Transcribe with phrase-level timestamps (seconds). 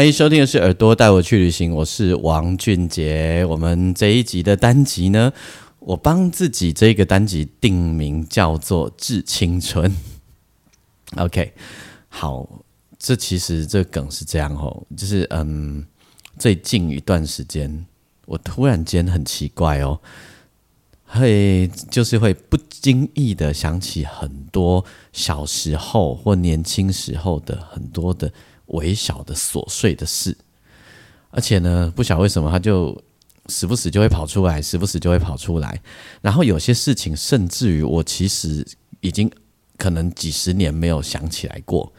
[0.00, 3.44] 欢迎收听的是《耳朵带我去旅行》，我是王俊杰。
[3.44, 5.30] 我们这一集的单集呢，
[5.78, 9.94] 我帮自己这个单集定名叫做《致青春》。
[11.22, 11.52] OK，
[12.08, 12.48] 好，
[12.98, 15.84] 这其实这梗是这样哦，就是嗯，
[16.38, 17.84] 最近一段时间，
[18.24, 20.00] 我突然间很奇怪哦，
[21.04, 28.32] 会就是会不经意的想起很多小时候或年轻时候的很多的。
[28.70, 30.36] 微小的琐碎的事，
[31.30, 32.96] 而且呢，不晓为什么，他就
[33.48, 35.80] 时不时就会跑出来，时不时就会跑出来。
[36.20, 38.66] 然后有些事情，甚至于我其实
[39.00, 39.30] 已经
[39.76, 41.92] 可能几十年没有想起来过。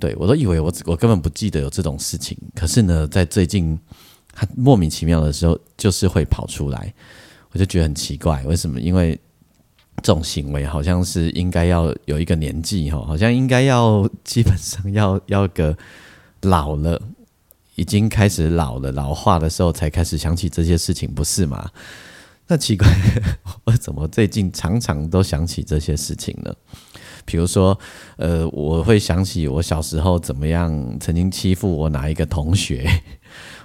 [0.00, 3.76] 对我都以为我我根本不记得有这种事情，可是呢，在最近，
[4.32, 6.94] 他莫名其妙的时候，就是会跑出来，
[7.50, 8.80] 我就觉得很奇怪，为什么？
[8.80, 9.18] 因为
[10.02, 15.76] 这种行为好像是应该要有一个年纪哈，好像应该要基本上要要个
[16.42, 17.00] 老了，
[17.74, 21.70] 已经开始老了老化的时候才开始想起这些事情，不是吗？
[22.46, 22.88] 那奇怪，
[23.64, 26.54] 我怎么最近常常都想起这些事情呢？
[27.26, 27.78] 比如说，
[28.16, 32.88] 呃，我会想起我小时候怎么样曾经欺负我哪一个同学，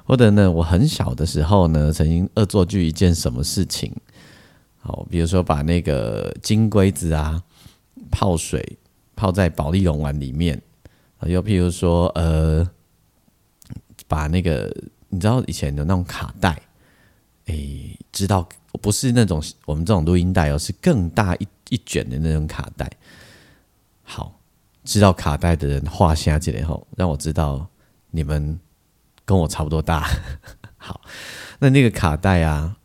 [0.03, 3.95] 或者呢，我很小的时候呢曾经恶作剧一件什么事情。
[4.85, 7.41] 好，比如说把那个金龟子啊
[8.11, 8.77] 泡水
[9.15, 10.61] 泡在保利龙丸里面，
[11.21, 12.69] 又譬如说呃，
[14.09, 14.69] 把那个
[15.07, 16.61] 你知道以前的那种卡带，
[17.45, 18.45] 诶，知道
[18.81, 22.91] 不是那种我们这种录音带哦，是更大一一卷的那种卡带。
[24.03, 24.37] 好，
[24.83, 27.65] 知道卡带的人画下这里后，让我知道
[28.11, 28.59] 你们
[29.23, 30.09] 跟我差不多大。
[30.75, 30.99] 好，
[31.59, 32.75] 那那个卡带啊。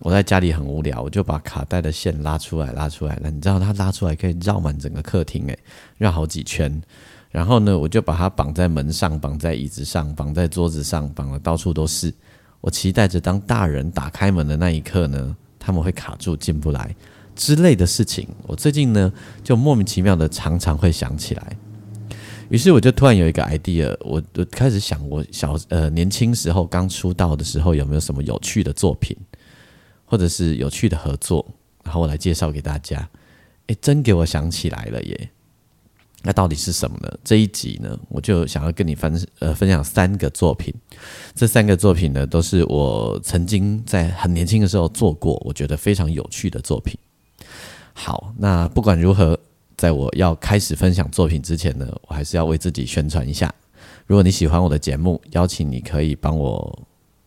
[0.00, 3.30] 我在家里很无聊，我就把卡带的线拉出来，拉出来了。
[3.30, 5.58] 你知道它拉出来可以绕满整个客厅，诶，
[5.96, 6.80] 绕好几圈。
[7.30, 12.14] 然后呢，我就把它绑在门上，绑在椅子上，绑在桌子上，绑的到处都是。
[12.60, 16.94] 我期待着当大人打开门的那一刻呢，他们会卡住进不来
[17.34, 18.28] 之类的事情。
[18.46, 21.56] 我最近呢，就莫名其妙的常常会想起来。
[22.48, 29.14] 于是我就突然有一个 idea，我就开始想，我小呃年轻时候刚出道的时候有没有什么有趣的作品。
[30.08, 31.46] 或者是有趣的合作，
[31.84, 33.08] 然后我来介绍给大家。
[33.66, 35.30] 诶，真给我想起来了耶！
[36.22, 37.18] 那到底是什么呢？
[37.22, 40.74] 这一集呢，我就想要跟你分呃分享三个作品。
[41.34, 46.98] 这三个作品呢，都是我曾经在很年轻的时候做过，我觉得非常有趣的作品。
[47.92, 49.38] 好，那不管如何，
[49.76, 53.54] 在我要开始分享作品之前呢，我还是要为自己宣传一下。
[54.06, 56.86] 如果你喜欢我的节目，邀请你可以帮我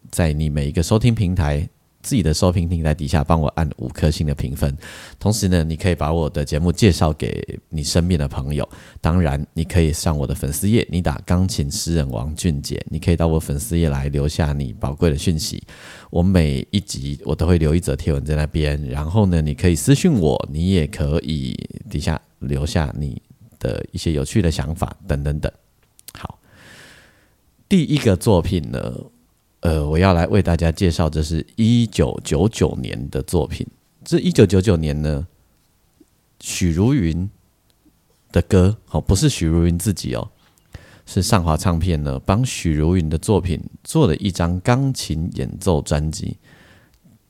[0.09, 1.69] 在你每一个收听平台。
[2.01, 4.75] 自己的收听平台底下帮我按五颗星的评分，
[5.19, 8.67] 同时呢，你可以把我的节目介绍给你身边的朋友。
[9.00, 15.63] 当然，你可以上我的粉丝页，你打“钢琴诗人王俊杰”，你可以到我粉丝页来留下你宝贵的讯息。
[16.09, 21.57] 我每一集我都会留一则贴文在那边，然后呢，你可以私信我，你也可以
[21.89, 23.22] 底下留下你
[23.59, 25.51] 的一些有趣的想法等等等。
[26.13, 26.39] 好，
[27.69, 28.94] 第一个作品呢。
[29.61, 33.66] 呃，我要来为大家介绍，这是一九九九年的作品。
[34.03, 35.27] 这一九九九年呢，
[36.39, 37.29] 许茹芸
[38.31, 40.31] 的歌，哦，不是许茹芸自己哦，
[41.05, 46.38] 是上华唱片呢帮许茹芸的作品做了一张钢琴演奏专辑。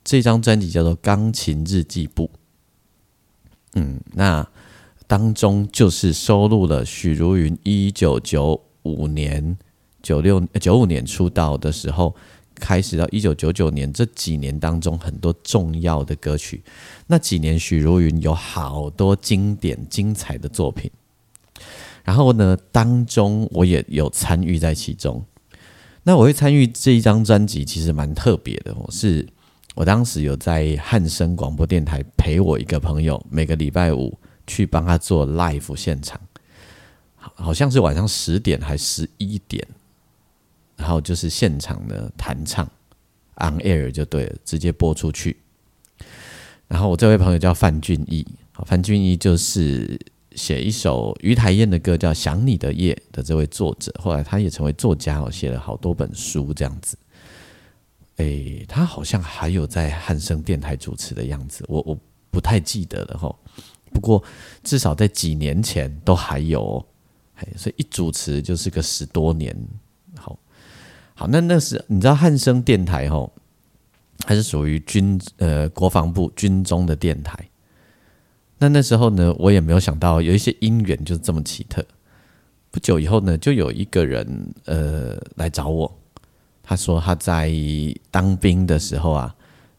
[0.02, 2.30] 这张专辑叫做《钢琴日记簿》。
[3.74, 4.48] 嗯，那
[5.06, 9.58] 当中就是收录了许茹芸一九九五年。
[10.02, 12.14] 九六九五年出道的时候，
[12.56, 16.62] 开始到一九九九年这几年当中，很多重要的歌曲。
[17.06, 20.90] 那几年，许茹芸有好多经典精彩的作品。
[22.04, 25.24] 然后呢，当中我也有参与在其中。
[26.02, 28.74] 那我会参与这一张专辑，其实蛮特别的。
[28.74, 29.24] 我是
[29.76, 36.20] 我当时有在汉声广播电台陪我一个朋友，每个礼拜五去帮他做 live 现场，
[37.14, 39.64] 好像是晚上十点还十一点。
[40.82, 42.68] 然后就是现场的弹唱
[43.36, 45.36] ，on air 就对了，直接播出去。
[46.66, 48.26] 然后我这位朋友叫范俊义，
[48.66, 49.96] 范俊义就是
[50.34, 56.98] 写一首于台燕的歌，叫《想你的夜》的这位作者，后来他也成为作家哦，写了好多本书这样子。
[58.16, 61.96] 诶，他好像还有在汉声电台主持的样子，我我
[62.28, 63.32] 不太记得了哈。
[63.92, 64.20] 不过
[64.64, 66.86] 至少在几年前都还有，哦
[67.56, 69.56] 所以一主持就是个十多年。
[71.30, 73.32] 那那是你知道汉声电台吼，
[74.26, 77.38] 还是属于军呃国防部军中的电台。
[78.58, 81.84] 那那时候呢，我也没有想到有一些因缘就是这么奇特。
[82.70, 85.98] 不久以后呢，就有一个人呃来找我，
[86.62, 87.52] 他说他在
[88.10, 89.34] 当兵的时候啊，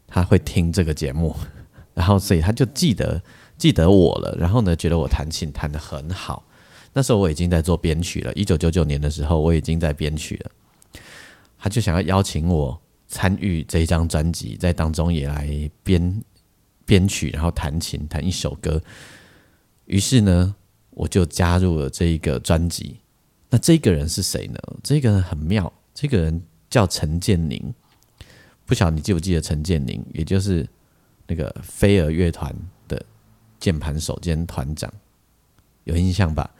[0.06, 1.34] 他会听这个节目，
[1.94, 3.20] 然后所以他就记得
[3.58, 6.44] 记得我了，然后呢觉得我弹琴弹得很好。
[6.92, 10.50] 那时候我已经在做编曲了，一九九九年的时候我已经在编曲了，
[11.64, 12.78] 他就想要邀请我
[13.08, 15.48] 参与这一张专辑，在当中也来
[15.82, 16.22] 编。
[16.86, 18.78] 编曲，然后弹琴弹一首歌，
[19.86, 20.54] 于是呢，
[20.90, 22.98] 我就加入了这一个专辑。
[23.48, 24.58] 那这个人是谁呢？
[24.82, 27.72] 这个人很妙，这个人叫陈建宁。
[28.66, 30.68] 不晓得你记不记得陈建宁，也就是
[31.26, 32.54] 那个飞儿乐团
[32.86, 33.02] 的
[33.58, 34.92] 键盘手兼团长，
[35.84, 36.54] 有印象吧？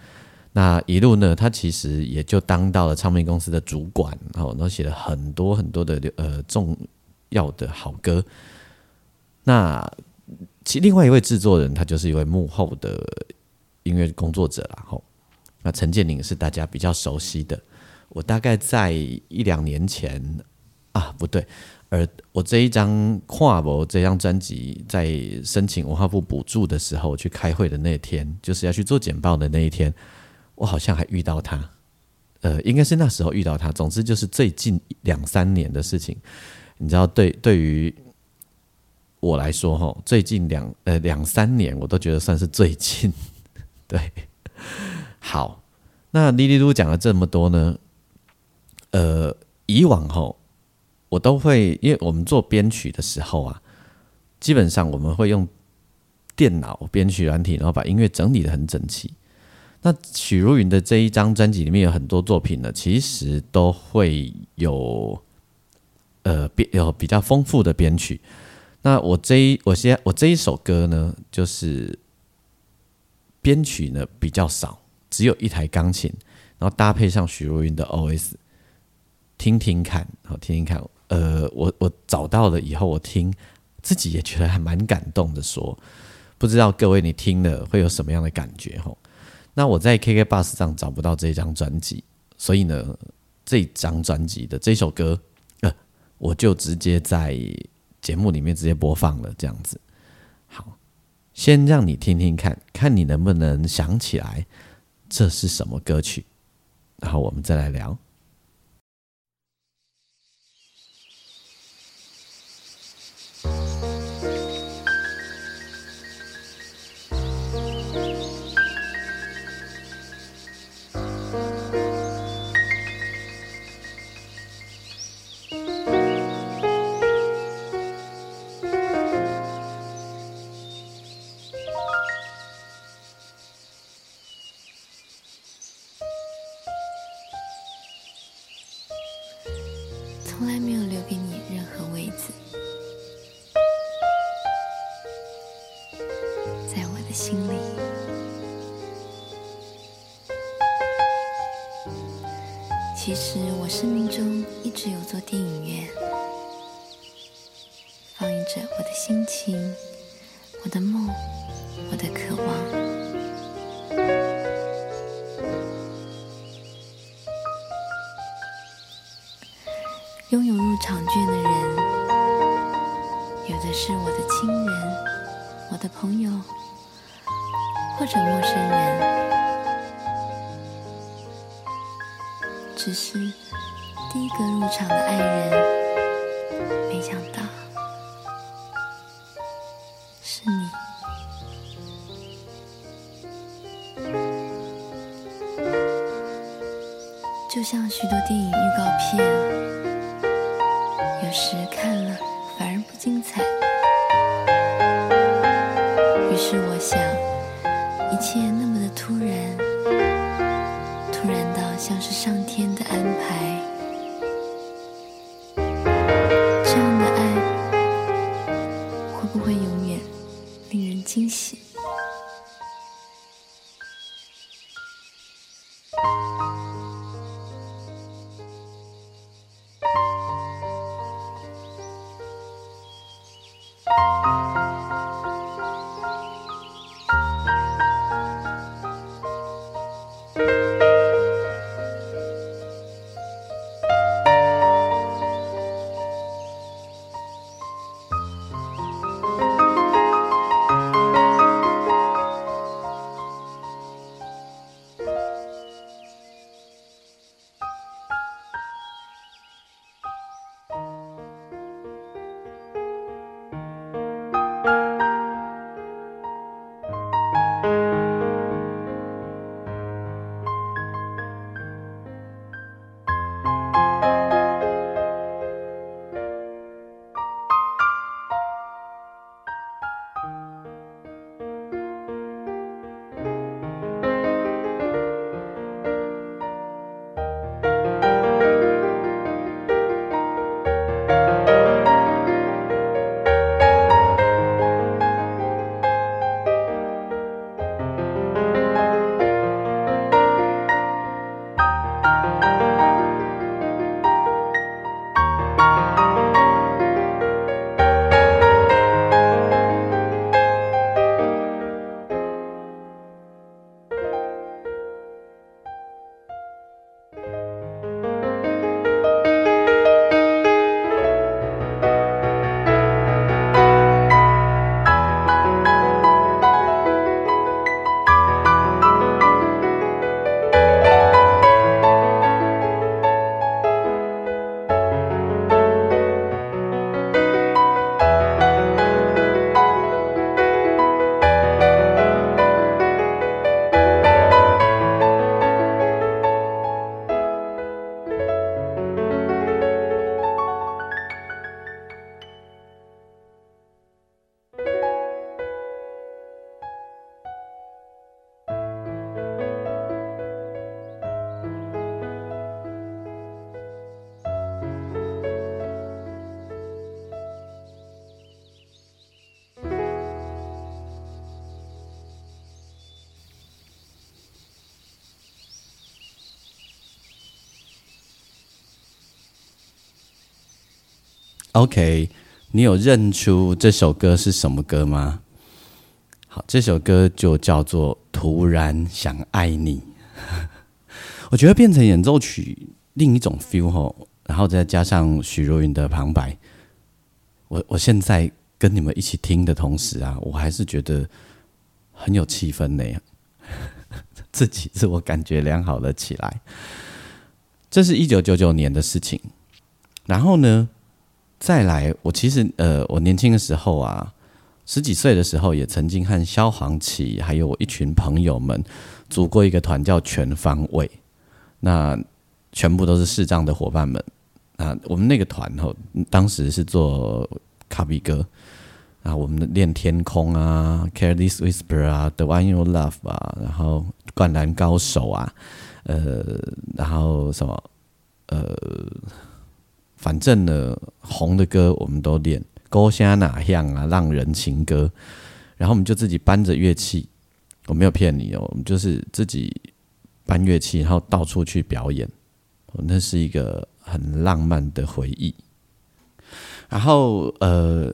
[0.57, 6.77] 那一路呢，他其实也就当到了唱片公司的主管，然后写了很多很多的呃重
[7.31, 8.25] 要的好歌。
[9.43, 9.85] 那
[10.65, 13.05] 其另外一位制作人，他就是一位幕后的
[13.83, 15.03] 音乐工作者然后
[15.61, 17.61] 那陈建宁是大家比较熟悉的。
[18.11, 20.23] 我大概在一两年前
[20.93, 21.45] 啊，不对，
[21.89, 29.93] 而我这一张跨博这张专辑在申请文化部补助的时候去开会的那天，就是要去做简报的那一天，
[30.55, 31.71] 我好像还遇到他。
[32.41, 33.73] 呃，应该是那时候遇到他。
[33.73, 36.17] 总之就是最近两三年的事情，
[36.79, 37.95] 你知道，对对于。
[39.21, 43.11] 我来说哈，最近两呃两三年，我都觉得算是最近。
[43.89, 44.13] 对，
[45.19, 45.63] 好，
[46.11, 47.79] 那哩哩噜讲了这么多呢，
[48.91, 49.35] 呃，
[49.65, 50.37] 以往哈，
[51.09, 53.63] 我都会，因为我们做编曲的时候啊，
[54.41, 55.49] 基本上我们会用
[56.37, 59.11] 电脑编曲软体，然后把音乐整理的很整齐。
[59.87, 65.23] 那许茹芸的这一张专辑里面有很多作品呢，其实都会有
[66.23, 68.19] 呃编有比较丰富的编曲。
[68.81, 71.99] 那我这一我现我这一首歌呢，就是
[73.43, 74.79] 编曲呢比较少，
[75.11, 76.11] 只有一台钢琴，
[76.59, 78.33] 然后搭配上许茹芸的 OS，
[79.37, 80.83] 听听看，好听听看。
[81.09, 83.31] 呃，我我找到了以后，我听
[83.83, 85.43] 自己也觉得还蛮感动的。
[85.43, 85.79] 说
[86.39, 88.79] 不知道各位你听了会有什么样的感觉？
[88.79, 88.97] 吼，
[89.55, 92.05] 那我在 KK Bus 上找不到这张专辑，
[92.37, 92.99] 所以呢，
[93.45, 95.19] 这张专辑的这首歌，
[95.61, 95.75] 呃，
[96.19, 97.39] 我就直接在。
[98.05, 99.81] 节目里面直接播放了，这样子。
[100.47, 100.77] 好，
[101.33, 104.45] 先让你听听看，看你能不能想起来
[105.09, 106.27] 这是什么歌曲，
[106.99, 107.97] 然后我们再来聊。
[140.45, 142.31] 从来没有留给你任何位子。
[146.69, 147.59] 在我的心里。
[152.95, 155.89] 其实我生命中一直有座电影院。
[158.13, 159.75] 放映着我的心情，
[160.63, 161.09] 我的梦，
[161.91, 162.64] 我的渴望。
[178.05, 179.01] 或者陌生人
[182.77, 183.15] 只是
[184.13, 185.51] 第一个入场的爱人
[186.91, 187.41] 没想到。
[190.23, 190.71] 是你
[197.49, 199.44] 就像许多电影预告片
[381.55, 382.11] OK，
[382.51, 385.21] 你有认出这首歌是什么歌吗？
[386.27, 389.77] 好，这首歌就叫做《突然想爱你》。
[391.31, 396.37] 我觉得变成演奏曲另一种 feel 吼，然后再加上许茹芸的旁白，
[397.47, 401.09] 我我现在跟你们一起听的同时啊，我还是觉得
[401.93, 402.85] 很有气氛呢，
[404.33, 406.41] 自己自我感觉良好了起来。
[407.71, 409.21] 这是一九九九年的事情，
[410.05, 410.69] 然后呢，
[411.45, 414.11] 再来，我其实呃，我年轻的时候啊。
[414.67, 418.65] 十几岁的时候，也曾经和萧煌奇还有我一群朋友们
[419.11, 420.91] 组过一个团，叫全方位。
[421.61, 421.99] 那
[422.51, 424.03] 全部都是视障的伙伴们。
[424.57, 425.77] 啊，我们那个团吼，
[426.09, 427.29] 当时是做
[427.69, 428.27] 卡比歌
[429.03, 433.85] 啊，我们练天空啊，Careless Whisper 啊，The One You Love 啊，然后
[434.15, 435.31] 灌篮高手啊，
[435.83, 436.25] 呃，
[436.75, 437.63] 然后什么
[438.29, 438.57] 呃，
[440.05, 442.45] 反正呢，红的歌我们都练。
[442.69, 443.87] 勾虾哪样啊？
[443.87, 444.91] 浪人情歌，
[445.57, 447.09] 然后我们就自己搬着乐器，
[447.69, 449.51] 我没有骗你哦，我们就是自己
[450.27, 452.07] 搬乐器，然后到处去表演，
[452.75, 455.35] 那是一个很浪漫的回忆。
[456.69, 457.91] 然后呃，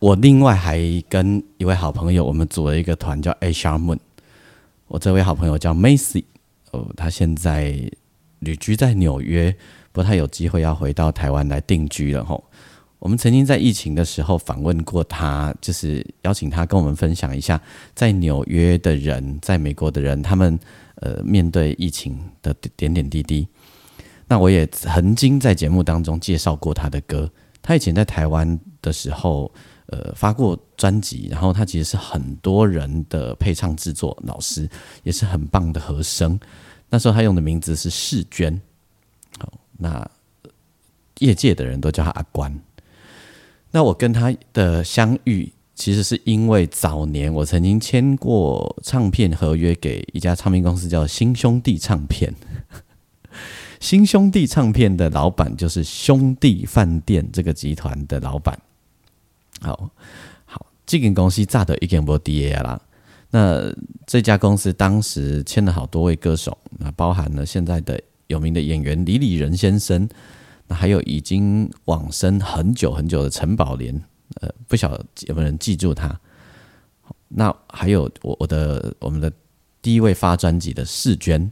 [0.00, 0.78] 我另外还
[1.08, 3.98] 跟一位好朋友，我们组了一个团叫 A s h a r Moon。
[4.88, 6.24] 我这位好朋友叫 Macy，
[6.72, 7.90] 哦，他现在
[8.40, 9.56] 旅居在纽约，
[9.92, 12.42] 不太有机会要回到台湾来定居了吼。
[12.98, 17.60] 我们曾经在疫情的时候访问过他，就是邀请他跟我们分享一下
[17.94, 20.58] 在纽约的人，在美国的人，他们
[20.96, 23.46] 呃面对疫情的点点滴滴。
[24.28, 27.28] 那我也曾经在节目当中介绍过他的歌。
[27.60, 29.52] 他以前在台湾的时候，
[29.86, 34.68] 呃发过专辑，然后他其实是很多人的配唱制作老师，
[35.02, 36.38] 也是很棒的和声。
[36.88, 38.60] 那时候他用的名字是世娟，
[39.82, 40.10] 那
[41.18, 42.58] 业界的人都叫他阿关。
[43.72, 52.34] 那我跟他的相遇，其实是因为早年我曾经签过唱片合约给一家唱片公司，叫新兄弟唱片。
[53.80, 58.56] 新兄弟唱片的老板就是兄弟饭店这个集团的老板。
[59.60, 59.90] 好
[60.44, 62.80] 好，这间公司炸的一点不 D A 啦。
[63.30, 63.74] 那
[64.06, 67.98] 这家公司当时签了好多位歌手，那包含了现在的
[68.32, 70.08] 有名的演员李李仁先生。
[70.66, 73.94] 那还有已经往生很久很久的陈宝莲，
[74.40, 76.18] 呃，不晓得有没有人记住他？
[77.28, 79.30] 那还有我我的我们的
[79.80, 81.50] 第一位发专辑的世娟，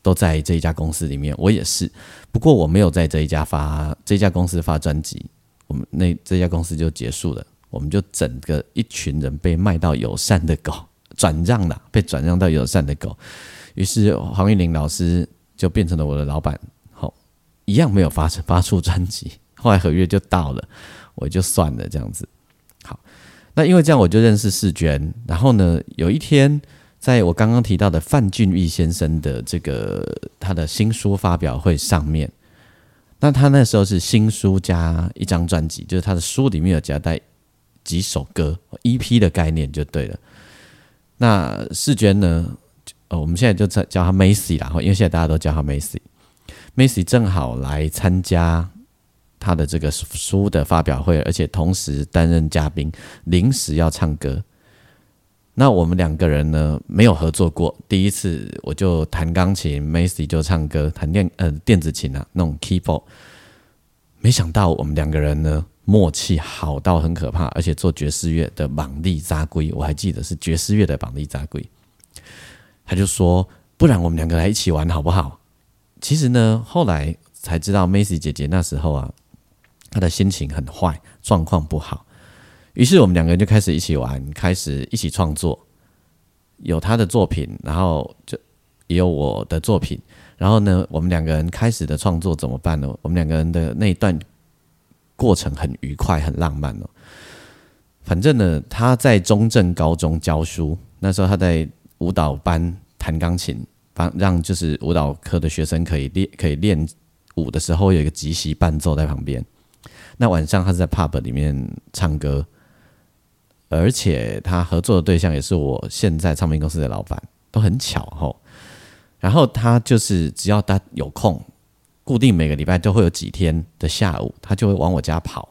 [0.00, 1.34] 都在这一家公司里面。
[1.36, 1.90] 我也是，
[2.30, 5.26] 不过我没有在这一家发这家公司发专辑，
[5.66, 7.44] 我们那这家公司就结束了。
[7.70, 10.72] 我们就整个一群人被卖到友善的狗，
[11.16, 13.16] 转让了，被转让到友善的狗。
[13.74, 15.26] 于是黄玉玲老师
[15.62, 16.58] 就变成了我的老板。
[16.90, 17.14] 好
[17.66, 20.68] 一样没有发发出专辑， 后来合约就到了，
[21.14, 22.28] 我就算了这样子。
[22.82, 22.98] 好，
[23.54, 26.60] 那因为这样我就认识世娟，然后呢，有一天
[26.98, 30.04] 在我刚刚提到的范俊义先生的这个
[30.40, 32.28] 他的新书发表会上面，
[33.20, 37.20] 那他那时候是新书加一张专辑，就是他的书里面有夹带
[37.84, 40.18] 几首歌，EP 的概念就对了。
[41.18, 42.56] 那世娟呢，
[43.12, 45.98] 呃，我们现在就叫叫他 Macy 啦，因为现在大家都叫他 Macy。
[46.74, 48.66] Macy 正好来参加
[49.38, 52.90] 他的这个书的发表会，而且同时担任嘉宾，
[53.24, 54.42] 临时要唱歌。
[55.52, 63.02] 那我们两个人呢没有合作过，第一次我就弹钢琴，Macy 就唱歌，弹电呃电子琴啊那种 keyboard。
[64.20, 71.62] 没想到我们两个人呢默契好到很可怕，而且做爵士乐的绑力扎龟，我还记得是爵士乐的绑力扎龟。
[72.84, 75.40] 他就说：“不然我们两个来一起玩好不好？”
[76.00, 79.10] 其实呢，后来才知道，Macy 姐姐那时候啊，
[79.90, 82.04] 她的心情很坏，状况不好。
[82.74, 85.58] 于是我们两个人就开始一起玩，开始一起创作。
[86.58, 88.38] 有她的作品，然后就
[88.86, 90.00] 也有我的作品。
[90.36, 92.88] 然后呢，我们两个人开始的创作怎么办呢？
[93.02, 94.18] 我们两个人的那一段
[95.14, 96.90] 过程很愉快，很浪漫哦。
[98.02, 101.68] 反正呢，他在中正高中教书，那时候他在
[102.02, 103.64] 舞蹈班弹钢琴。
[103.94, 106.88] 帮让就是舞蹈科的学生可以练可以练
[107.34, 109.44] 舞的时候有一个即席伴奏在旁边。
[110.16, 111.54] 那晚上他是在 pub 里面
[111.92, 112.46] 唱歌，
[113.68, 118.34] 而且他合作的对象也是我现在唱片公司的老板，都很巧吼。
[119.20, 121.38] 然后他就是只要他有空，
[122.02, 125.46] 固定每个礼拜都会有几天的下午，他就会往我家跑。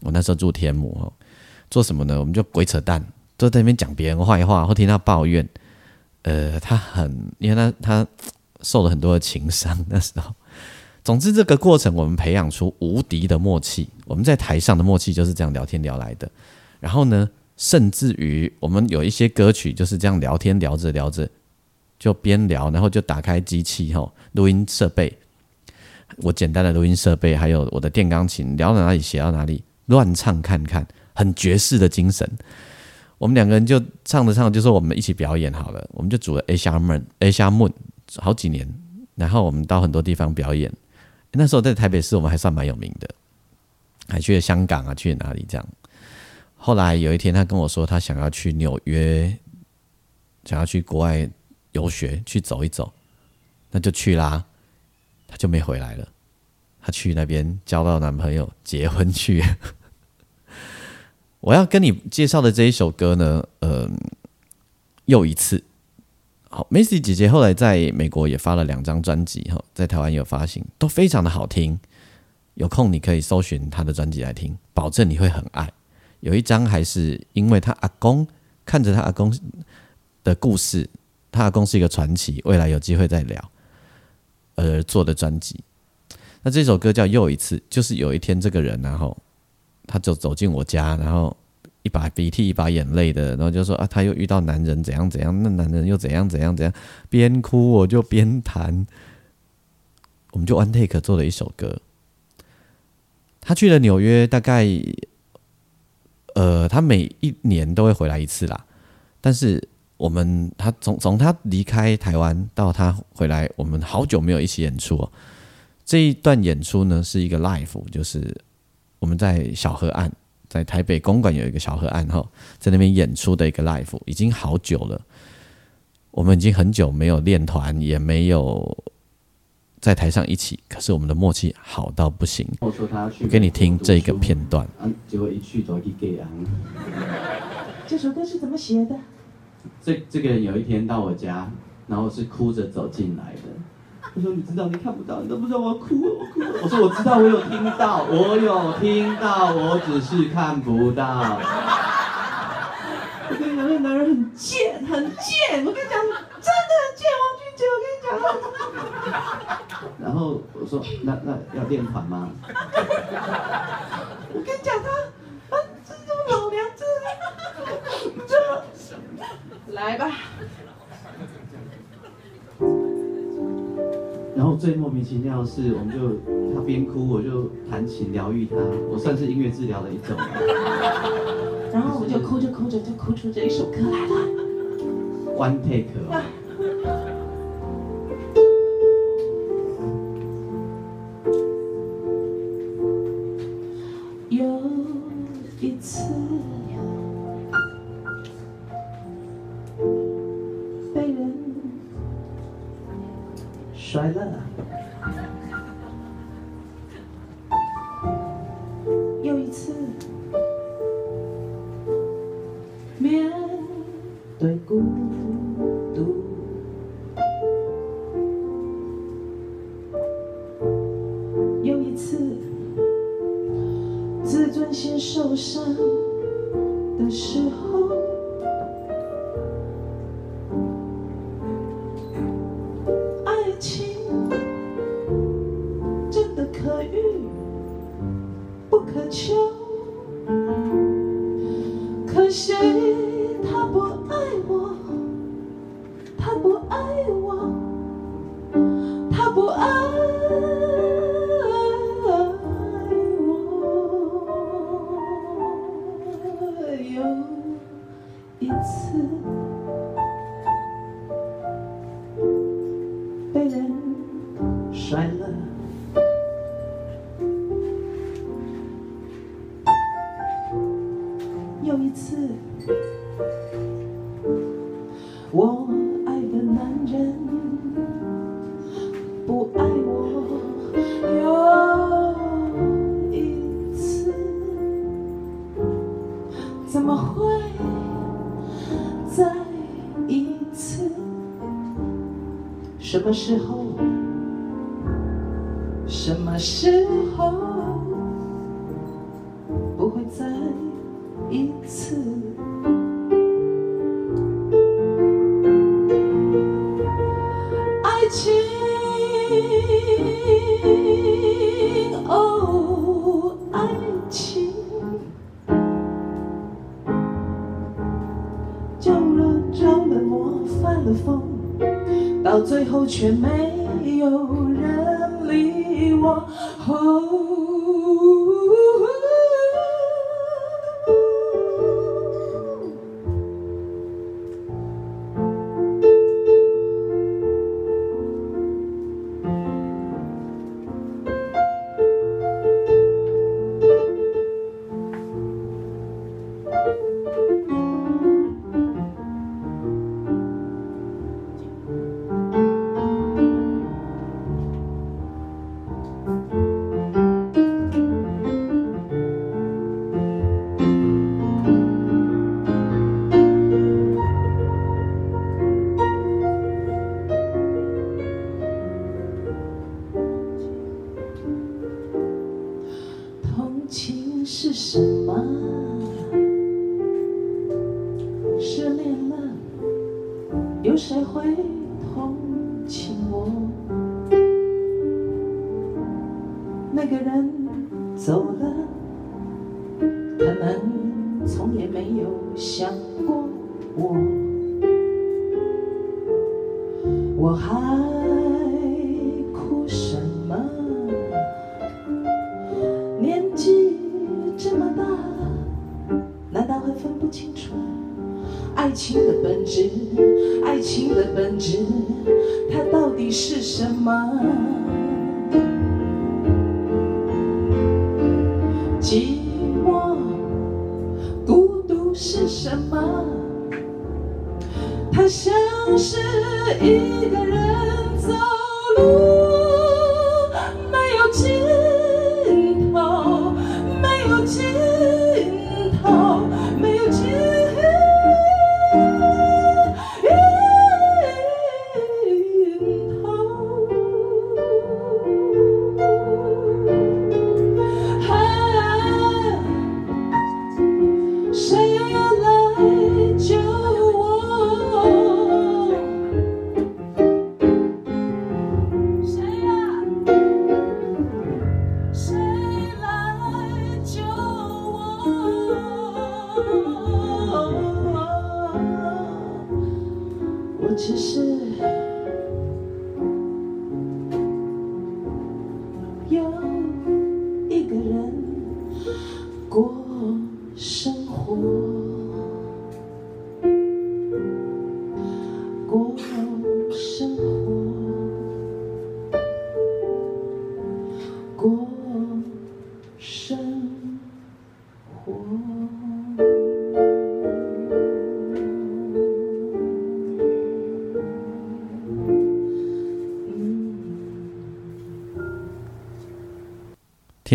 [0.00, 1.10] 我那时候住天母哦，
[1.70, 2.20] 做什么呢？
[2.20, 3.02] 我们就鬼扯淡，
[3.38, 5.48] 都在那边讲别人坏话或听他抱怨。
[6.26, 8.06] 呃，他很，因为他他
[8.60, 10.34] 受了很多的情伤，那时候
[11.04, 13.88] 总之，这个过程我们培养出无敌的默契。
[14.06, 16.28] 我们在台上的默契就是这样聊天聊来的。
[16.80, 21.28] 然后呢，甚至于我们有一些歌曲就是这样聊天聊着聊着，
[21.96, 25.16] 就边聊，然后就打开机器哈，录音设备，
[26.16, 30.84] 我简单的录音设备，还有我的电钢琴，聊到哪里写到哪里，乱唱看看，
[31.14, 32.28] 很爵士的精神。
[33.18, 35.88] 我们两个人就唱着唱，就说我们一起表演好了。
[35.92, 37.72] 我们就组了 A 虾 Moon，A 虾 Moon
[38.16, 38.68] 好几年，
[39.14, 40.72] 然后我们到很多地方表演。
[41.32, 43.08] 那时候在台北市，我们还算蛮有名的，
[44.08, 45.68] 还去了香港啊，去了哪里这样。
[46.56, 49.36] 后来有一天，他跟我说，他想要去纽约，
[50.44, 51.28] 想要去国外
[51.72, 52.92] 游学，去走一走，
[53.70, 54.44] 那就去啦。
[55.28, 56.08] 他就没回来了，
[56.80, 59.42] 他去那边交到男朋友，结婚去。
[61.46, 63.88] 我要跟你介绍的这一首歌呢，呃，
[65.04, 65.62] 又一次。
[66.50, 71.78] 好，Macy 姐姐后来在美国也发了两张专辑，哈，在台湾有发行，都非常的好听。
[72.54, 75.72] 有空你可以搜寻她的专辑来听，保证你会很爱。
[76.18, 78.26] 有一张还是因为她阿公
[78.64, 79.32] 看着她阿公
[80.24, 80.90] 的故事，
[81.30, 83.52] 她阿公是一个传奇，未来有机会再聊
[84.56, 85.60] 而做的专辑。
[86.42, 89.16] 那这首歌叫又一次，就是有一天这个人，然后
[89.86, 91.36] 他就走进我家，然后。
[91.82, 96.74] 一把鼻涕一把眼泪的，然后就说啊，他又遇到男人怎样怎样，那男人又怎样怎样怎样，
[97.08, 98.84] 边哭我就边弹，
[100.32, 101.80] 我们就 one take 做了一首歌。
[103.40, 104.66] 他去了纽约，大概
[106.34, 108.66] 呃，他每一年都会回来一次啦。
[109.20, 109.62] 但是
[109.96, 114.96] 我们他从从他离开台湾到他回来，我们好久没有一起演出。
[114.96, 115.12] 哦
[115.84, 118.36] 这一段演出呢，是一个 live，就是
[118.98, 120.10] 我们在小河岸。
[120.48, 122.24] 在台北公馆有一个小河岸哈，
[122.56, 124.98] 在那边演出的一个 live 已经好久了，
[126.12, 128.84] 我们已经很久没有练团，也没有
[129.80, 132.46] 在台上一起，可是我们的默契好到不行。
[132.60, 134.66] 我说他去，我给你听这个片段。
[135.08, 136.26] 结果一去就去给人。
[137.88, 138.96] 这首歌是怎么写的？
[139.82, 141.50] 这这个人有一天到我家，
[141.88, 143.40] 然后是哭着走进来的。
[144.16, 151.38] 我说：“你知道你看不到，你都不知道我哭，我哭。”我说：“我知道，我有听到，我有听到，我只是看不到。”
[153.28, 155.62] 我跟你讲，那男人很贱，很贱。
[155.66, 159.12] 我跟你讲，真的很贱，王俊杰，我跟你讲。
[160.02, 162.30] 然后我说：“那那要练团吗？”
[164.32, 164.88] 我跟你讲，他
[165.54, 166.80] 啊，这种老娘这
[168.26, 168.32] 这，
[169.74, 170.10] 来吧。
[174.36, 178.56] 然后最莫名其妙的是，我们就他边哭，我就弹琴疗愈他，
[178.90, 180.14] 我算是音乐治疗的一种。
[181.72, 184.14] 然后我们就哭着哭着就哭出这一首歌来了。
[185.36, 185.86] One take。
[264.72, 265.45] 什么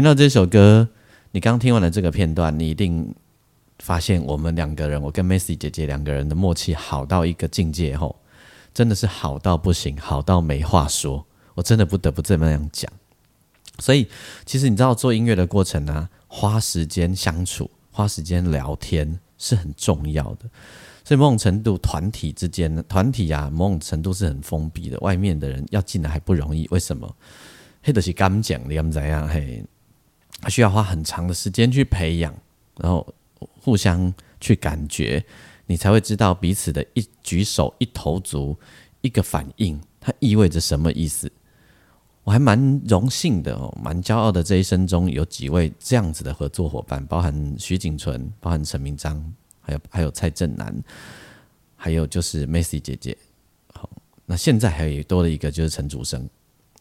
[0.01, 0.89] 听到这首歌，
[1.29, 3.13] 你刚听完了这个片段，你一定
[3.77, 8.15] 发现我们两个人，我跟 Messi 姐姐两个人的默契好到一个境界吼，
[8.73, 11.23] 真的是好到不行，好到没话说。
[11.53, 12.91] 我真的不得不这么样讲。
[13.77, 14.07] 所以，
[14.43, 20.49] 其实你知道做音乐的过程呢、花时间相处，花时间聊天是很重要的。
[21.05, 26.67] 所以某种程度，团体之间，团体啊，某种程度是很封闭的，外面的人要进来还不容易。
[26.71, 27.15] 为什么？
[27.83, 29.27] 黑的是刚讲的，你们怎样？
[29.27, 29.63] 嘿，
[30.49, 32.33] 需要花很长的时间去培养，
[32.77, 33.13] 然后
[33.61, 35.23] 互相去感觉，
[35.67, 38.57] 你才会知道彼此的一举手、一投足、
[39.01, 41.31] 一个反应，它意味着什么意思。
[42.23, 44.43] 我还蛮荣幸的哦，蛮骄傲的。
[44.43, 50.83] 这一生中有几位这样子的合作伙伴，包含徐景纯，包含陈明章，还有还有蔡正南，
[51.75, 53.17] 还有就是 Messi 姐姐。
[53.73, 53.89] 好，
[54.27, 56.29] 那现在还有多了一个就是陈竹生。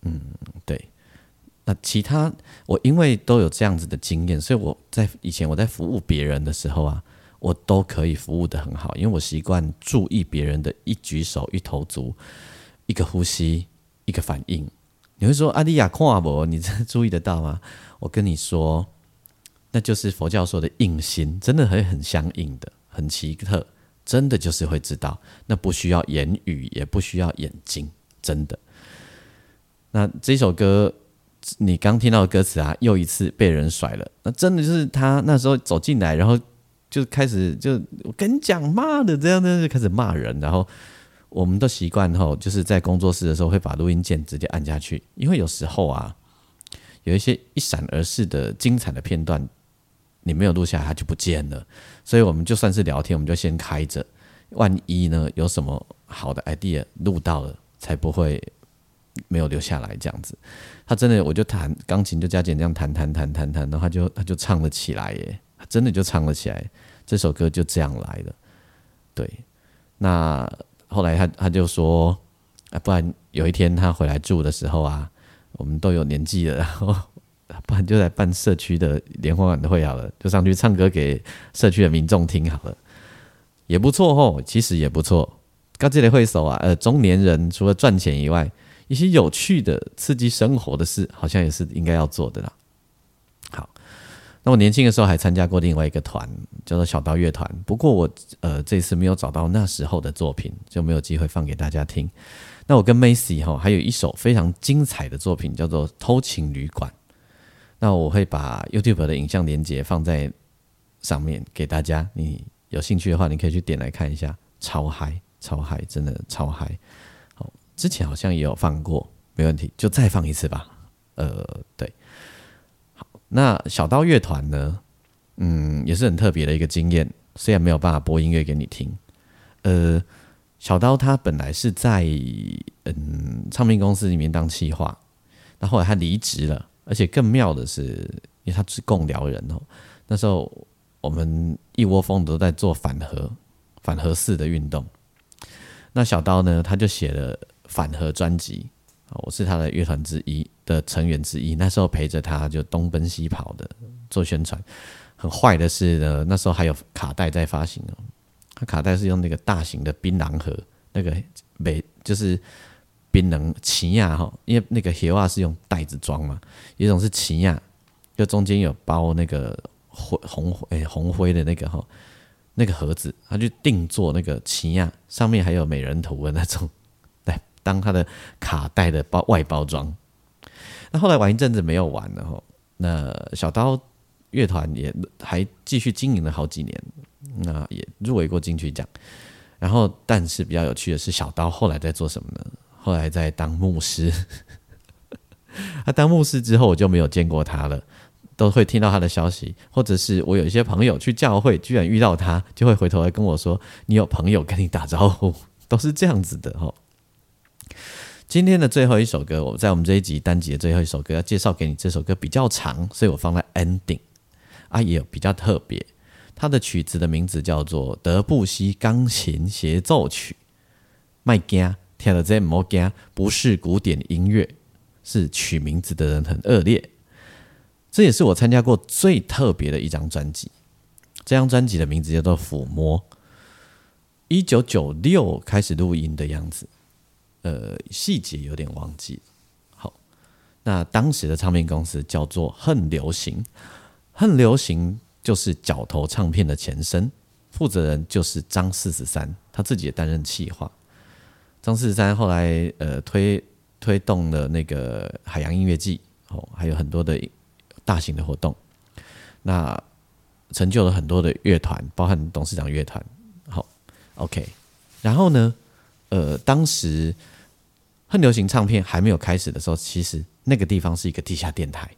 [0.02, 0.20] 嗯，
[0.66, 0.89] 对。
[1.64, 2.32] 那其他
[2.66, 7.02] 我因为都有这样子的经验，所以我在以前我在服务别人的时候啊，
[7.38, 12.14] 我都可以服务的很好，因为我习惯注意别人的一举手、一投足、
[12.86, 13.66] 一个呼吸、
[14.04, 14.66] 一个反应。
[15.16, 16.46] 你会说阿丽亚看不？
[16.46, 17.60] 你这注意得到吗？
[17.98, 18.86] 我跟你说，
[19.70, 23.66] 那就是佛教说的应心，真的会很相应的，很奇特，
[24.06, 27.90] 真的就是会知道，那不需要言语，也不需要眼睛，
[28.22, 28.58] 真的。
[29.90, 30.92] 那这首歌，
[31.58, 34.10] 你刚听到的歌词啊，又一次被人甩了。
[34.22, 36.38] 那真的就是他那时候走进来，然后
[36.90, 40.38] 就开始就我跟你讲骂的这样这样，就开始骂人。
[40.40, 40.66] 然后
[41.28, 46.14] 我们都习惯后，就是在工作室的时候会把录音键直接按下去，因为有时候啊，
[47.04, 49.48] 有一些一闪而逝的精彩的片段，
[50.22, 51.66] 你没有录下来，它就不见了。
[52.04, 54.04] 所以我们就算是聊天，我们就先开着，
[54.50, 58.42] 万一呢有什么好的 idea 录到了，才不会
[59.28, 60.36] 没有留下来这样子。
[60.86, 66.64] 他真的，我就弹钢琴就加减这样弹弹弹弹弹，然后他就他就唱了起来耶，他真的就唱了起来。
[67.06, 68.34] 这首歌就这样来的。
[69.14, 69.28] 对，
[69.98, 70.48] 那
[70.88, 72.16] 后来他他就说，
[72.70, 75.10] 啊，不然有一天他回来住的时候啊，
[75.52, 76.94] 我们都有年纪了，然后
[77.66, 81.20] 不然就来办社区的联欢晚会好了，就上去唱歌给
[81.52, 82.76] 社区的民众听好了，
[83.66, 85.38] 也不错吼，其实也不错。
[85.78, 88.50] 刚这里会手啊，呃，中年人除了赚钱以外。
[88.90, 92.52] 一些有趣的、刺激生活的事，好像也是应该要做的啦。
[93.52, 93.70] 好，
[94.42, 96.28] 那我年轻的时候还参加过另外一个团，
[96.66, 97.48] 叫做小刀乐团。
[97.64, 102.10] 不过我呃这次没有找到那时候的作品，就没有机会放给大家听。
[102.66, 106.90] 那我跟 Macy 哈还有一首非常精彩的作品，叫做《偷情旅馆》。
[107.78, 110.28] 那我会把 YouTube 的影像连接放在
[111.00, 116.76] 上面给大家，你有兴趣的话，你可以去点来看一下，超嗨，超嗨，真的超嗨。
[117.80, 120.68] 之前好像也有放过，没问题，就再放一次吧。
[121.14, 121.42] 呃，
[121.78, 121.90] 对，
[122.92, 124.78] 好，那小刀乐团呢？
[125.38, 127.10] 嗯，也是很特别的一个经验。
[127.36, 128.94] 虽然没有办法播音乐给你听，
[129.62, 130.02] 呃，
[130.58, 132.04] 小刀他本来是在
[132.84, 134.94] 嗯唱片公司里面当企划，
[135.58, 137.82] 那后来他离职了，而且更妙的是，
[138.44, 139.58] 因为他是共疗人哦。
[140.06, 140.52] 那时候
[141.00, 143.32] 我们一窝蜂都在做反核、
[143.82, 144.84] 反核四的运动，
[145.94, 147.38] 那小刀呢，他就写了。
[147.70, 148.68] 反核专辑，
[149.12, 151.54] 我是他的乐团之一的成员之一。
[151.54, 153.70] 那时候陪着他就东奔西跑的
[154.10, 154.60] 做宣传。
[155.14, 157.94] 很坏的是呢，那时候还有卡带在发行哦。
[158.56, 160.52] 他卡带是用那个大型的槟榔盒，
[160.92, 161.16] 那个
[161.58, 162.36] 美就是
[163.12, 166.40] 槟榔奇亚哈，因为那个鞋袜是用袋子装嘛，
[166.76, 167.62] 一种是奇亚，
[168.16, 169.56] 就中间有包那个
[169.88, 171.86] 灰红诶红灰的那个哈
[172.54, 176.68] 那个盒子，他就定做那个奇亚，上面还有美人图的那种。
[177.62, 178.06] 当他的
[178.38, 179.94] 卡带的包外包装，
[180.90, 182.42] 那后来玩一阵子没有玩了吼，
[182.76, 183.80] 那小刀
[184.30, 186.82] 乐团也还继续经营了好几年，
[187.38, 188.86] 那也入围过金曲奖。
[189.58, 192.46] 然后，但是比较有趣的是，小刀后来在做什么呢？
[192.78, 194.10] 后来在当牧师。
[195.84, 197.82] 他当牧师之后，我就没有见过他了，
[198.36, 205.34] 都会听到他的消息，或者是我有一些朋友去教会，居然遇到他，就会回头来跟我说：“你有朋友跟你打招呼，
[205.68, 206.74] 都是这样子的吼。”
[208.30, 211.74] 今天的最后一首歌，我在我们这一集单集的最后一首歌要介绍给你。
[211.74, 213.98] 这首歌比较长，所以我放在 ending
[214.68, 215.84] 啊，也有比较特别。
[216.36, 220.36] 它的曲子的名字叫做《德布西钢琴协奏曲》。
[221.24, 224.48] 麦惊，听了这莫惊，不是古典音乐，
[225.02, 226.88] 是取名字的人很恶劣。
[227.90, 230.52] 这也是我参加过最特别的一张专辑。
[231.24, 232.96] 这张专辑的名字叫做《抚摸》，
[234.28, 236.68] 一九九六开始录音的样子。
[237.42, 239.18] 呃，细节有点忘记。
[239.74, 239.92] 好，
[240.62, 243.42] 那当时的唱片公司叫做恨流行，
[244.12, 247.10] 恨流行就是角头唱片的前身，
[247.50, 250.70] 负责人就是张四十三，他自己也担任企划。
[251.62, 253.42] 张四十三后来呃推
[253.80, 255.98] 推动了那个海洋音乐季，
[256.28, 257.18] 哦，还有很多的
[257.86, 258.54] 大型的活动，
[259.42, 259.82] 那
[260.52, 263.02] 成就了很多的乐团，包含董事长乐团。
[263.48, 263.66] 好
[264.16, 264.46] ，OK，
[265.00, 265.54] 然后呢？
[266.10, 267.14] 呃，当时
[268.10, 271.88] 很流行唱片还没有开始的时候，其实那个地方是一个地下电台。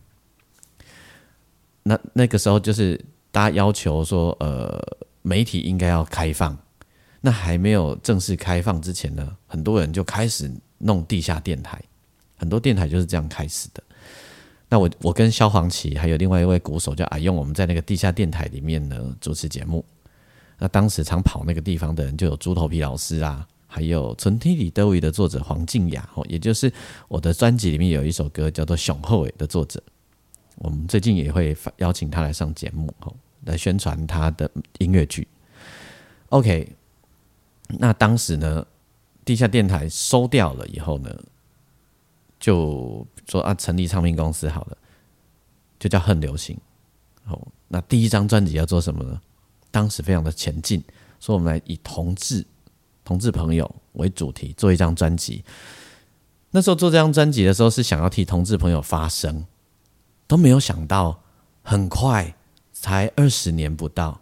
[1.83, 4.79] 那那个时候就是大家要求说，呃，
[5.23, 6.55] 媒体应该要开放。
[7.23, 11.83] 那还没有正式开放之前呢，很多人就开始弄地下电台，
[12.37, 13.83] 很多电台就是这样开始的。
[14.69, 19.83] 那我我跟萧煌奇还有另外一位鼓手叫阿用，我们在那个地下电台里面呢主持节目。
[20.59, 23.49] 那当时常跑那个地方的人就有猪头皮老师啊。
[23.75, 26.71] 还有《纯天里德维》的作者黄静雅，哦，也就是
[27.09, 29.83] 我的专辑里面有一首歌叫做《雄厚》的作者，
[30.57, 33.15] 我们最近也会邀请他来上节目，哦，
[33.47, 35.27] 来宣传他的音乐剧。
[36.29, 36.71] OK，
[37.69, 38.67] 那当时呢，
[39.25, 41.19] 地下电台收掉了以后呢，
[42.39, 44.77] 就说啊，成立唱片公司好了，
[45.79, 46.55] 就叫恨流行。
[47.27, 49.19] 哦，那第一张专辑要做什么呢？
[49.71, 50.85] 当时非常的前进，
[51.21, 52.45] 说我们来以同志。
[53.05, 55.45] 同志朋友为主题做一张专辑，
[56.53, 59.45] 那时候做这张专辑的时候是想要替同志朋友发声，
[60.27, 61.23] 都没有想到
[61.63, 62.37] 很快
[62.73, 64.21] 才二十年不到，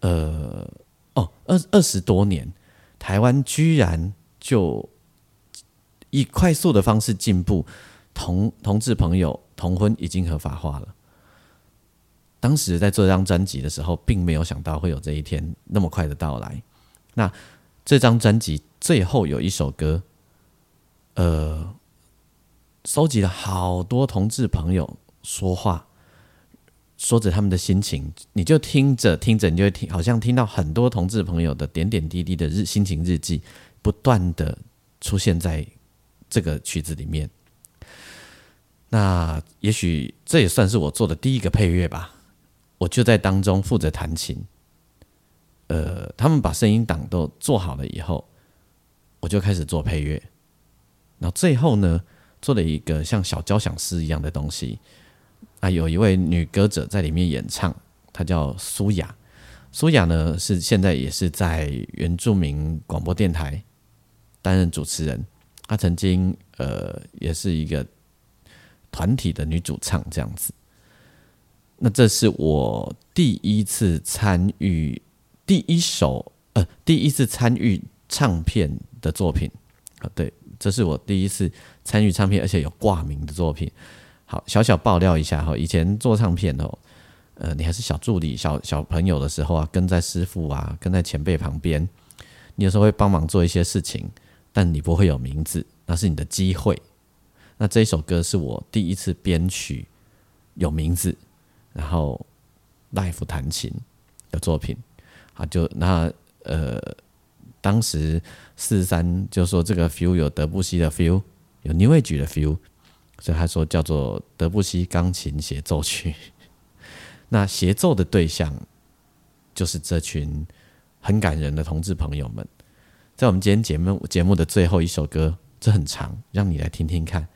[0.00, 0.70] 呃，
[1.14, 2.52] 哦，二二十多年，
[2.98, 4.88] 台湾居然就
[6.10, 7.66] 以快速的方式进步，
[8.14, 10.94] 同同志朋友同婚已经合法化了。
[12.38, 16.62] 当时在做这张专辑的时候，并没有想到会有这一天那么快的到来，
[17.14, 17.32] 那。
[17.84, 20.02] 这张专辑最后有一首歌，
[21.14, 21.74] 呃，
[22.84, 25.86] 收集了好多同志朋友说话，
[26.96, 33.42] 说着他们的心情，你就听着听着，你就会听，好像听到很多同志朋友的点点滴滴的日心情日记，
[33.82, 34.56] 不断的
[35.00, 35.66] 出现在
[36.30, 37.28] 这个曲子里面。
[38.90, 42.14] 那也许这也算是我做的第一个配乐吧，
[42.78, 44.44] 我就在当中负责弹琴。
[45.72, 48.22] 呃，他们把声音档都做好了以后，
[49.20, 50.22] 我就开始做配乐。
[51.18, 51.98] 然后最后呢，
[52.42, 54.78] 做了一个像小交响诗一样的东西。
[55.60, 57.74] 啊，有一位女歌者在里面演唱，
[58.12, 59.16] 她叫苏雅。
[59.70, 63.62] 苏雅呢是现在也是在原住民广播电台
[64.42, 65.24] 担任主持人。
[65.66, 67.86] 她曾经呃也是一个
[68.90, 70.52] 团体的女主唱这样子。
[71.78, 75.00] 那这是我第一次参与。
[75.52, 79.50] 第一首呃，第一次参与唱片的作品
[79.98, 81.52] 啊，对，这是我第一次
[81.84, 83.70] 参与唱片，而且有挂名的作品。
[84.24, 86.78] 好，小小爆料一下哈，以前做唱片哦，
[87.34, 91.86] 呃，你还是小助理、小小朋友的时候啊，跟在师傅啊，跟在前辈旁边，
[92.54, 94.08] 你有时候会帮忙做一些事情，
[94.54, 96.80] 但你不会有名字，那是你的机会。
[97.58, 99.86] 那这一首歌是我第一次编曲
[100.54, 101.14] 有名字，
[101.74, 102.24] 然后
[102.94, 103.70] live 弹琴
[104.30, 104.74] 的作品。
[105.34, 106.12] 啊，就那
[106.44, 106.80] 呃，
[107.60, 108.20] 当时
[108.56, 111.22] 四三就说这个 feel 有德布西的 feel，
[111.62, 112.56] 有牛尾举的 feel，
[113.18, 116.14] 所以他说叫做德布西钢琴协奏曲。
[117.28, 118.54] 那协奏的对象
[119.54, 120.46] 就是这群
[121.00, 122.46] 很感人的同志朋友们。
[123.14, 127.26] 在我们今天节目节目的最后一首歌，这很长，让你来听听看。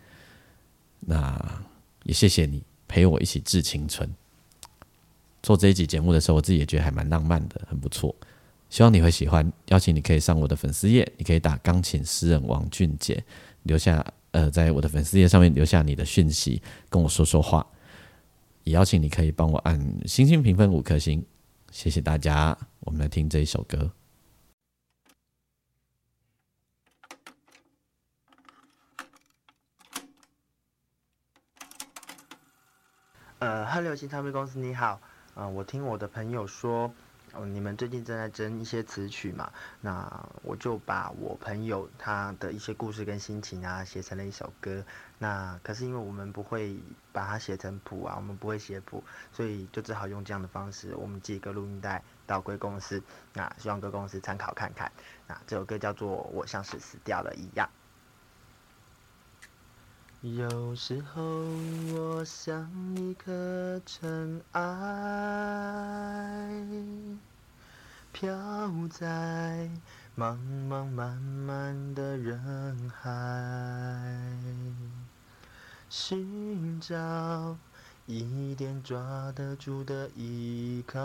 [1.00, 1.62] 那
[2.02, 4.12] 也谢谢你陪我一起致青春。
[5.46, 8.12] 做这一集节目的时候，我自己也觉得还蛮浪漫的，很不错。
[8.68, 9.52] 希望你会喜欢。
[9.66, 13.24] 邀请你可以上我的粉丝页，你可以打“钢琴诗人王俊杰”，
[13.62, 17.64] 留下呃，在我的粉丝页上面留下你的讯息，跟我说说话。
[18.64, 21.24] 也邀请你可以帮我按星星评分五颗星，
[21.70, 22.58] 谢谢大家。
[22.80, 23.92] 我们来听这一首歌。
[33.38, 35.00] 呃，哈流行唱片公司，你好。
[35.36, 36.90] 啊，我听我的朋友说，
[37.34, 44.82] 嗯，你们最近正在争一些词曲嘛，那我就把我朋友他的一些故事跟心情啊写成了一首歌。
[45.18, 46.80] 那可是因为我们不会
[47.12, 53.02] 把它写成谱啊，我们不会写谱，所以就只好用这样的方式，我们寄一个录音带到贵公司，
[53.34, 54.90] 那希望贵公司参考看看。
[55.26, 57.68] 那这首歌叫做《我像是死掉了一样》。
[60.34, 61.22] 有时候
[61.94, 64.62] 我像一颗尘埃，
[68.12, 68.28] 飘
[68.90, 69.70] 在
[70.18, 70.36] 茫
[70.68, 73.08] 茫漫漫的人海，
[75.88, 77.56] 寻找
[78.06, 80.98] 一点抓得住的依靠。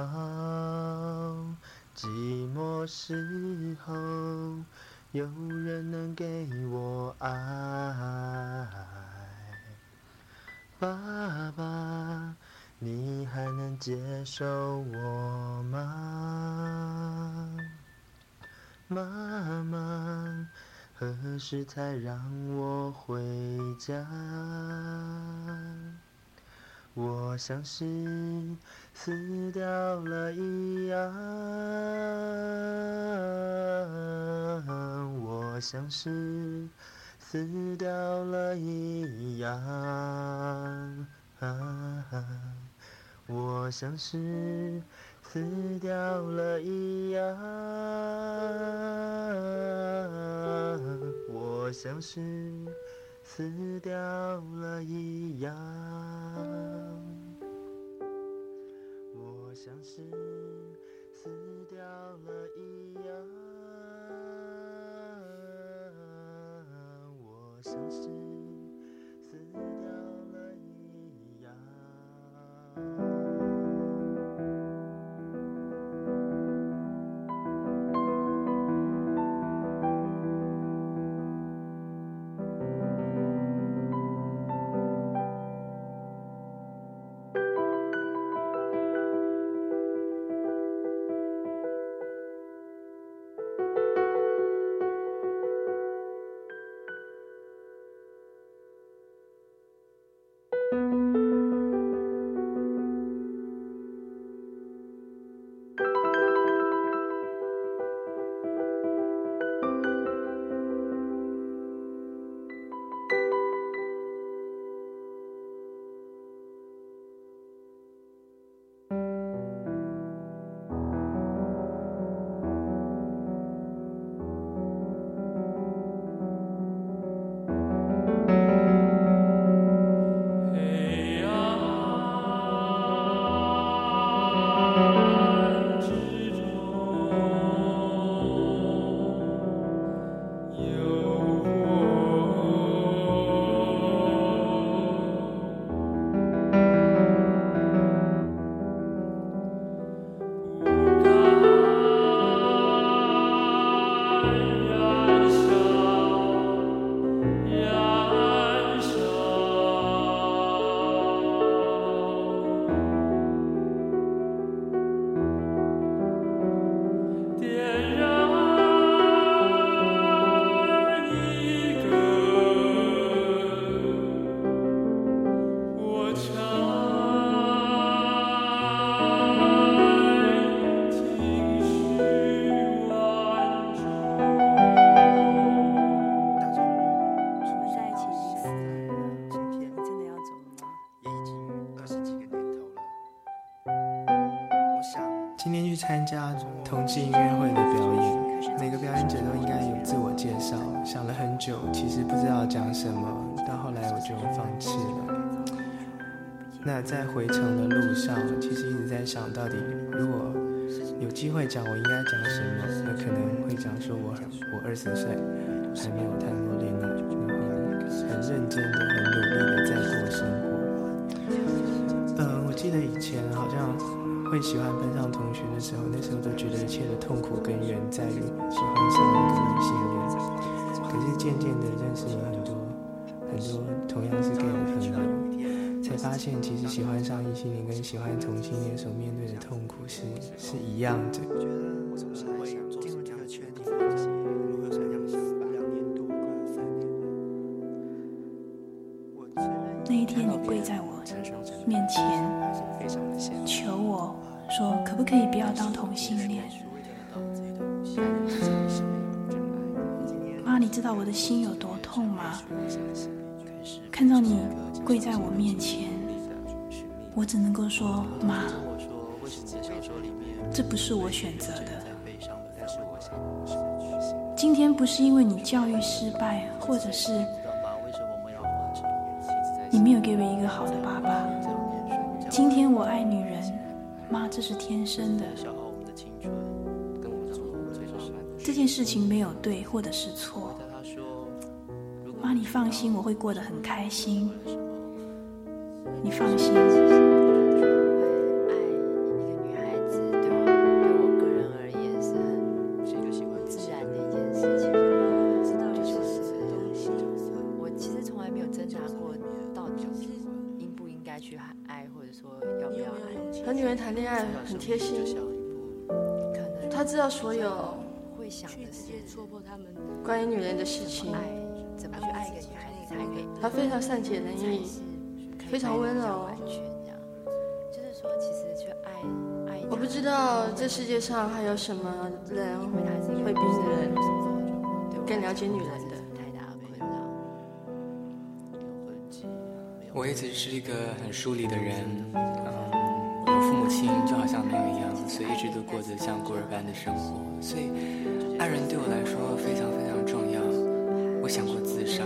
[1.95, 2.07] 寂
[2.55, 3.93] 寞时候，
[5.13, 7.29] 有人能给我爱。
[10.79, 12.33] 爸爸，
[12.79, 13.93] 你还能接
[14.23, 14.45] 受
[14.79, 17.57] 我吗？
[18.87, 20.47] 妈妈，
[20.95, 22.17] 何时才让
[22.55, 23.21] 我回
[23.77, 24.07] 家？
[26.93, 27.85] 我像是
[28.93, 29.61] 死掉
[29.99, 31.11] 了一样，
[35.61, 36.67] 像是。
[37.23, 37.87] 死掉
[38.25, 39.47] 了一样，
[41.39, 42.03] 啊
[43.27, 44.81] 我像是
[45.21, 45.39] 死
[45.79, 45.93] 掉
[46.23, 47.37] 了一样，
[51.29, 52.19] 我像是
[53.23, 55.55] 死掉了一样，
[59.15, 60.01] 我像是
[61.13, 61.29] 死
[61.69, 62.90] 掉了一
[67.69, 67.91] 样。
[67.91, 68.20] 像
[204.71, 204.99] 放弃了。
[206.63, 209.55] 那在回程的路上，其实一直在想到底，
[209.91, 210.31] 如果
[210.99, 212.63] 有机会讲，我应该讲什么？
[212.85, 214.13] 那可能会讲说我
[214.53, 215.09] 我二十岁，
[215.75, 217.43] 还没有谈过恋爱，然后
[218.07, 220.45] 很认真的、很努力的在过生活。
[222.17, 223.75] 嗯，我记得以前好像。
[224.31, 229.99] 会喜欢班上同学的时候，那时候都觉得一切的痛苦根源在于喜欢上一个异性恋。
[230.87, 232.55] 可是渐渐的认识了很多
[233.31, 240.01] 很多同样是 gay 的朋友，才发现其实喜欢上异性恋跟喜欢同性恋所面对的痛苦是
[240.37, 241.19] 是一样的。
[270.91, 271.71] 是我选择的。
[274.35, 277.25] 今天不是因为你教育失败，或者是
[279.69, 281.25] 你没有给我一个好的爸爸。
[282.29, 283.41] 今天我爱女人，
[284.09, 285.23] 妈，这是天生的。
[288.37, 290.53] 这件事情没有对或者是错。
[292.21, 294.29] 妈，你放心，我会过得很开心。
[296.03, 296.51] 你放心。
[320.03, 321.13] 关于女人的事情。
[323.41, 324.67] 他非常善解人意，
[325.49, 326.29] 非常温柔。
[329.69, 332.59] 我不知道这世界上还有什么人
[333.23, 333.95] 会比人
[335.07, 335.95] 更了解女人的。
[339.93, 342.05] 我一直是一个很疏离的人。
[343.71, 347.23] 心就好像没有一样，所以一直都过着像孤儿般的生活。
[347.39, 347.71] 所以，
[348.37, 350.41] 爱人对我来说非常非常重要。
[351.23, 352.03] 我想过自杀，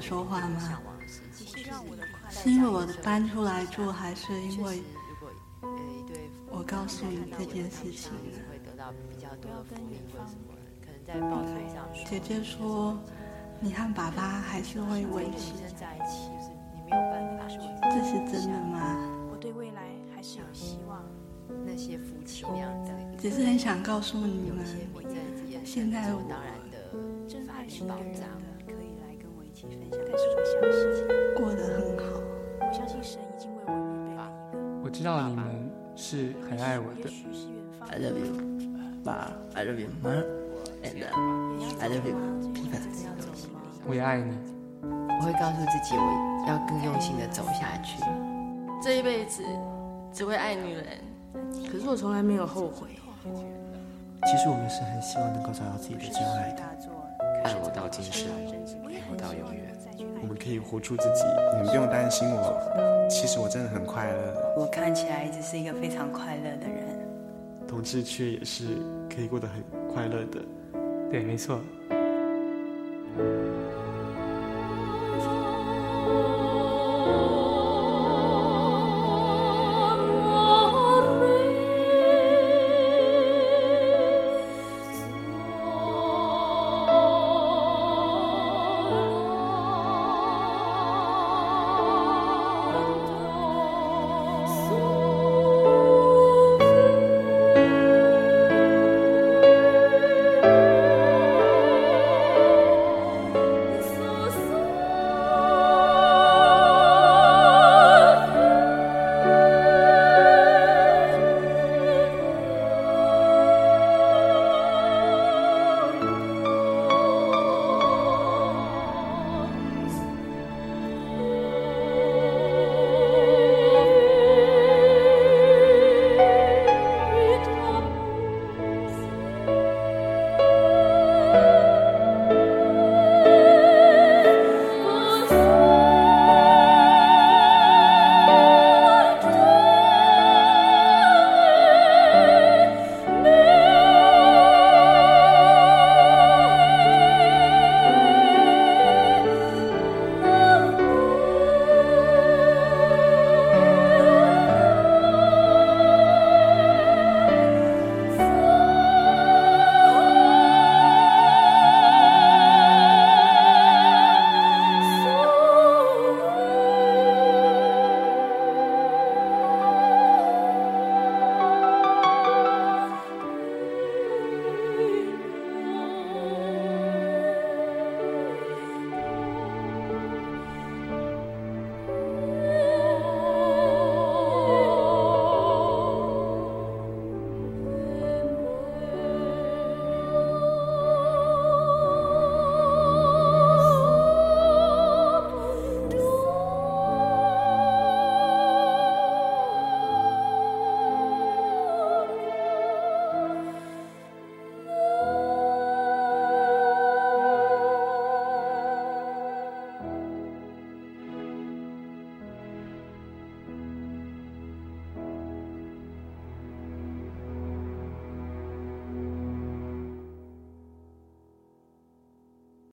[0.00, 0.78] 说话吗？
[2.28, 4.82] 是因为我搬出来住，还是因为
[6.50, 8.12] 我告诉你这件事情？
[12.08, 12.98] 姐姐说，
[13.60, 16.30] 你和爸爸还是会维持在一起，
[17.82, 18.96] 这是真的吗？
[19.30, 19.82] 我对未来
[20.14, 21.02] 还是有希望。
[21.66, 24.64] 那些夫妻那样的，只是很想告诉你们，
[25.64, 26.22] 现在我
[27.28, 27.84] 真爱是
[29.62, 30.00] 保障。
[31.36, 32.04] 过得很好。
[32.60, 33.74] 我相信神已经为我预
[34.08, 34.58] 备了一个。
[34.84, 37.10] 我知道你们是很爱我的。
[37.88, 38.32] I love you，
[39.02, 39.32] 爸。
[39.54, 40.10] I love you，妈。
[40.82, 41.04] And
[41.80, 42.16] I love you，
[42.52, 42.80] 皮粉。
[43.86, 44.36] 我也爱你。
[44.82, 48.02] 我会告诉自己，我要更用心的走下去。
[48.82, 49.42] 这一辈子
[50.12, 50.86] 只会爱女人，
[51.70, 52.88] 可是我从来没有后悔。
[54.26, 56.62] 其实我们是很希望能够找到自己的真爱的。
[57.42, 58.28] 爱我到今生
[58.88, 59.76] 陪我到永远。
[60.22, 61.24] 我们可以活出自己。
[61.52, 64.54] 你们不用担心我其实我真的很快乐。
[64.56, 67.00] 我看起来一直是一个非常快乐的人。
[67.66, 68.64] 同志却也是
[69.08, 69.62] 可以过得很
[69.92, 70.40] 快乐的。
[71.10, 71.60] 对没错。